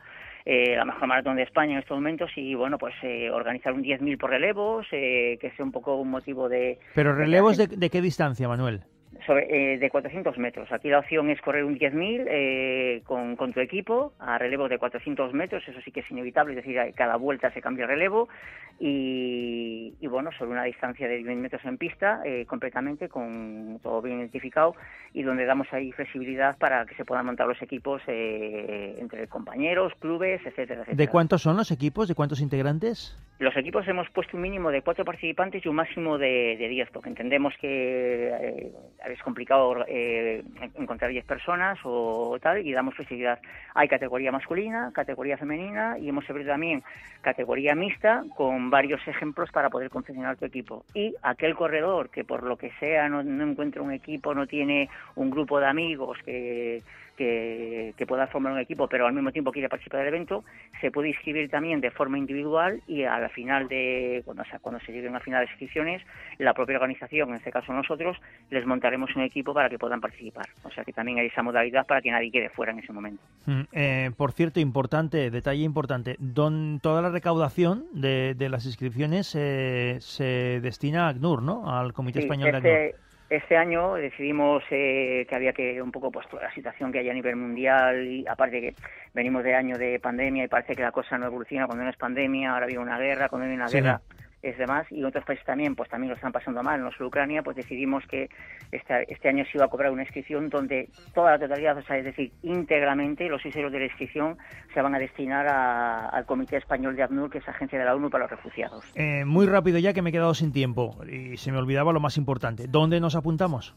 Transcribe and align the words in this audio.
eh, 0.46 0.76
la 0.76 0.84
mejor 0.84 1.08
maratón 1.08 1.36
de 1.36 1.42
España 1.42 1.72
en 1.72 1.78
estos 1.80 1.96
momentos 1.96 2.30
y 2.36 2.54
bueno 2.54 2.78
pues 2.78 2.94
eh, 3.02 3.28
organizar 3.30 3.72
un 3.72 3.82
10.000 3.82 4.16
por 4.16 4.30
relevos 4.30 4.86
eh, 4.92 5.36
que 5.40 5.50
sea 5.50 5.64
un 5.64 5.72
poco 5.72 5.96
un 5.96 6.08
motivo 6.08 6.48
de 6.48 6.78
Pero 6.94 7.14
relevos 7.14 7.56
de, 7.56 7.66
de 7.66 7.90
qué 7.90 8.00
distancia, 8.00 8.46
Manuel? 8.46 8.82
Sobre, 9.24 9.74
eh, 9.74 9.78
de 9.78 9.90
400 9.90 10.36
metros. 10.38 10.70
Aquí 10.72 10.88
la 10.88 10.98
opción 10.98 11.30
es 11.30 11.40
correr 11.40 11.64
un 11.64 11.78
10.000 11.78 12.26
eh, 12.28 13.02
con, 13.04 13.36
con 13.36 13.52
tu 13.52 13.60
equipo 13.60 14.12
a 14.18 14.38
relevos 14.38 14.68
de 14.68 14.78
400 14.78 15.32
metros, 15.32 15.66
eso 15.66 15.80
sí 15.84 15.92
que 15.92 16.00
es 16.00 16.10
inevitable, 16.10 16.52
es 16.52 16.64
decir, 16.64 16.78
cada 16.94 17.16
vuelta 17.16 17.50
se 17.52 17.62
cambia 17.62 17.84
el 17.84 17.90
relevo 17.90 18.28
y, 18.78 19.94
y 20.00 20.06
bueno, 20.06 20.30
sobre 20.32 20.50
una 20.50 20.64
distancia 20.64 21.08
de 21.08 21.18
10 21.18 21.36
metros 21.38 21.64
en 21.64 21.78
pista, 21.78 22.20
eh, 22.24 22.44
completamente 22.46 23.08
con 23.08 23.80
todo 23.82 24.02
bien 24.02 24.18
identificado 24.18 24.74
y 25.14 25.22
donde 25.22 25.46
damos 25.46 25.66
ahí 25.72 25.92
flexibilidad 25.92 26.58
para 26.58 26.84
que 26.84 26.94
se 26.94 27.04
puedan 27.04 27.24
montar 27.24 27.46
los 27.46 27.60
equipos 27.62 28.02
eh, 28.06 28.96
entre 28.98 29.26
compañeros, 29.28 29.94
clubes, 29.98 30.40
etcétera, 30.44 30.82
etcétera. 30.82 30.96
¿De 30.96 31.08
cuántos 31.08 31.42
son 31.42 31.56
los 31.56 31.70
equipos? 31.70 32.08
¿De 32.08 32.14
cuántos 32.14 32.40
integrantes? 32.40 33.16
Los 33.38 33.56
equipos 33.56 33.86
hemos 33.88 34.08
puesto 34.10 34.36
un 34.36 34.42
mínimo 34.42 34.70
de 34.70 34.82
cuatro 34.82 35.04
participantes 35.04 35.64
y 35.64 35.68
un 35.68 35.76
máximo 35.76 36.18
de, 36.18 36.56
de 36.58 36.68
diez, 36.68 36.88
porque 36.90 37.08
entendemos 37.08 37.54
que 37.60 38.28
eh, 38.28 38.72
es 39.12 39.22
complicado 39.22 39.84
eh, 39.86 40.42
encontrar 40.74 41.10
diez 41.10 41.24
personas 41.24 41.78
o 41.84 42.38
tal, 42.40 42.66
y 42.66 42.72
damos 42.72 42.94
flexibilidad. 42.94 43.38
Hay 43.74 43.88
categoría 43.88 44.32
masculina, 44.32 44.90
categoría 44.94 45.36
femenina, 45.36 45.98
y 45.98 46.08
hemos 46.08 46.28
abierto 46.28 46.50
también 46.50 46.82
categoría 47.20 47.74
mixta 47.74 48.24
con 48.36 48.70
varios 48.70 49.06
ejemplos 49.06 49.50
para 49.50 49.70
poder 49.70 49.90
confeccionar 49.90 50.36
tu 50.36 50.44
equipo. 50.44 50.84
Y 50.94 51.14
aquel 51.22 51.54
corredor 51.54 52.10
que 52.10 52.24
por 52.24 52.42
lo 52.42 52.56
que 52.56 52.70
sea 52.78 53.08
no 53.08 53.20
encuentra 53.20 53.82
un 53.82 53.92
equipo, 53.92 54.34
no 54.34 54.46
tiene 54.46 54.88
un 55.14 55.30
grupo 55.30 55.58
de 55.60 55.66
amigos 55.66 56.18
que 56.24 56.82
que, 57.16 57.94
que 57.96 58.06
pueda 58.06 58.26
formar 58.26 58.52
un 58.52 58.58
equipo, 58.58 58.88
pero 58.88 59.06
al 59.06 59.12
mismo 59.14 59.32
tiempo 59.32 59.52
quiere 59.52 59.68
participar 59.68 60.00
del 60.00 60.08
evento, 60.14 60.44
se 60.80 60.90
puede 60.90 61.08
inscribir 61.08 61.48
también 61.50 61.80
de 61.80 61.90
forma 61.90 62.18
individual 62.18 62.80
y 62.86 63.02
a 63.04 63.18
la 63.18 63.28
final 63.28 63.68
de, 63.68 64.22
cuando, 64.24 64.44
se- 64.44 64.58
cuando 64.60 64.80
se 64.80 64.92
lleguen 64.92 65.16
a 65.16 65.20
final 65.20 65.44
de 65.44 65.50
inscripciones, 65.50 66.02
la 66.38 66.54
propia 66.54 66.76
organización, 66.76 67.30
en 67.30 67.36
este 67.36 67.50
caso 67.50 67.72
nosotros, 67.72 68.16
les 68.50 68.64
montaremos 68.66 69.14
un 69.16 69.22
equipo 69.22 69.52
para 69.54 69.68
que 69.68 69.78
puedan 69.78 70.00
participar. 70.00 70.46
O 70.62 70.70
sea 70.70 70.84
que 70.84 70.92
también 70.92 71.18
hay 71.18 71.26
esa 71.26 71.42
modalidad 71.42 71.86
para 71.86 72.00
que 72.02 72.10
nadie 72.10 72.30
quede 72.30 72.50
fuera 72.50 72.72
en 72.72 72.78
ese 72.80 72.92
momento. 72.92 73.22
Mm, 73.46 73.60
eh, 73.72 74.10
por 74.16 74.32
cierto, 74.32 74.60
importante, 74.60 75.30
detalle 75.30 75.62
importante, 75.64 76.16
don, 76.18 76.80
toda 76.82 77.00
la 77.02 77.10
recaudación 77.10 77.84
de, 77.92 78.34
de 78.34 78.48
las 78.48 78.66
inscripciones 78.66 79.34
eh, 79.36 79.96
se 80.00 80.60
destina 80.60 81.06
a 81.06 81.08
ACNUR, 81.10 81.42
¿no? 81.42 81.70
Al 81.76 81.92
Comité 81.92 82.20
Sí, 82.20 82.24
Español 82.26 82.50
de 82.52 82.56
ACNUR. 82.58 83.05
Este, 83.28 83.56
año 83.56 83.94
decidimos 83.94 84.62
eh, 84.70 85.26
que 85.28 85.34
había 85.34 85.52
que 85.52 85.80
un 85.82 85.90
poco 85.90 86.10
pues 86.10 86.28
toda 86.28 86.44
la 86.44 86.54
situación 86.54 86.92
que 86.92 87.00
hay 87.00 87.10
a 87.10 87.14
nivel 87.14 87.36
mundial 87.36 88.06
y 88.06 88.26
aparte 88.26 88.60
que 88.60 88.74
venimos 89.14 89.42
de 89.42 89.54
año 89.54 89.78
de 89.78 89.98
pandemia 89.98 90.44
y 90.44 90.48
parece 90.48 90.76
que 90.76 90.82
la 90.82 90.92
cosa 90.92 91.18
no 91.18 91.26
evoluciona 91.26 91.66
cuando 91.66 91.84
no 91.84 91.90
es 91.90 91.96
pandemia, 91.96 92.52
ahora 92.52 92.66
viene 92.66 92.82
una 92.82 92.98
guerra, 92.98 93.28
cuando 93.28 93.46
viene 93.48 93.62
una 93.62 93.68
Sí. 93.68 93.78
guerra 93.78 94.00
es 94.50 94.58
demás 94.58 94.86
y 94.90 95.02
otros 95.04 95.24
países 95.24 95.44
también 95.46 95.74
pues 95.74 95.88
también 95.88 96.10
lo 96.10 96.16
están 96.16 96.32
pasando 96.32 96.62
mal, 96.62 96.82
no 96.82 96.90
solo 96.92 97.08
Ucrania, 97.08 97.42
pues 97.42 97.56
decidimos 97.56 98.04
que 98.06 98.28
este, 98.72 99.12
este 99.12 99.28
año 99.28 99.44
se 99.44 99.58
iba 99.58 99.66
a 99.66 99.68
cobrar 99.68 99.92
una 99.92 100.02
inscripción 100.02 100.48
donde 100.48 100.88
toda 101.14 101.32
la 101.32 101.38
totalidad, 101.38 101.76
o 101.78 101.82
sea, 101.82 101.98
es 101.98 102.04
decir, 102.04 102.32
íntegramente 102.42 103.28
los 103.28 103.42
6 103.42 103.54
euros 103.56 103.72
de 103.72 103.78
la 103.80 103.84
inscripción 103.86 104.36
se 104.74 104.80
van 104.82 104.94
a 104.94 104.98
destinar 104.98 105.46
a- 105.46 106.08
al 106.08 106.26
Comité 106.26 106.56
Español 106.56 106.96
de 106.96 107.02
ACNUR, 107.02 107.30
que 107.30 107.38
es 107.38 107.48
Agencia 107.48 107.78
de 107.78 107.84
la 107.84 107.94
ONU 107.94 108.10
para 108.10 108.24
los 108.24 108.30
Refugiados. 108.30 108.84
Eh, 108.94 109.24
muy 109.24 109.46
rápido 109.46 109.78
ya 109.78 109.92
que 109.92 110.02
me 110.02 110.10
he 110.10 110.12
quedado 110.12 110.34
sin 110.34 110.52
tiempo 110.52 110.96
y 111.10 111.36
se 111.36 111.52
me 111.52 111.58
olvidaba 111.58 111.92
lo 111.92 112.00
más 112.00 112.16
importante. 112.16 112.66
¿Dónde 112.68 113.00
nos 113.00 113.14
apuntamos? 113.16 113.74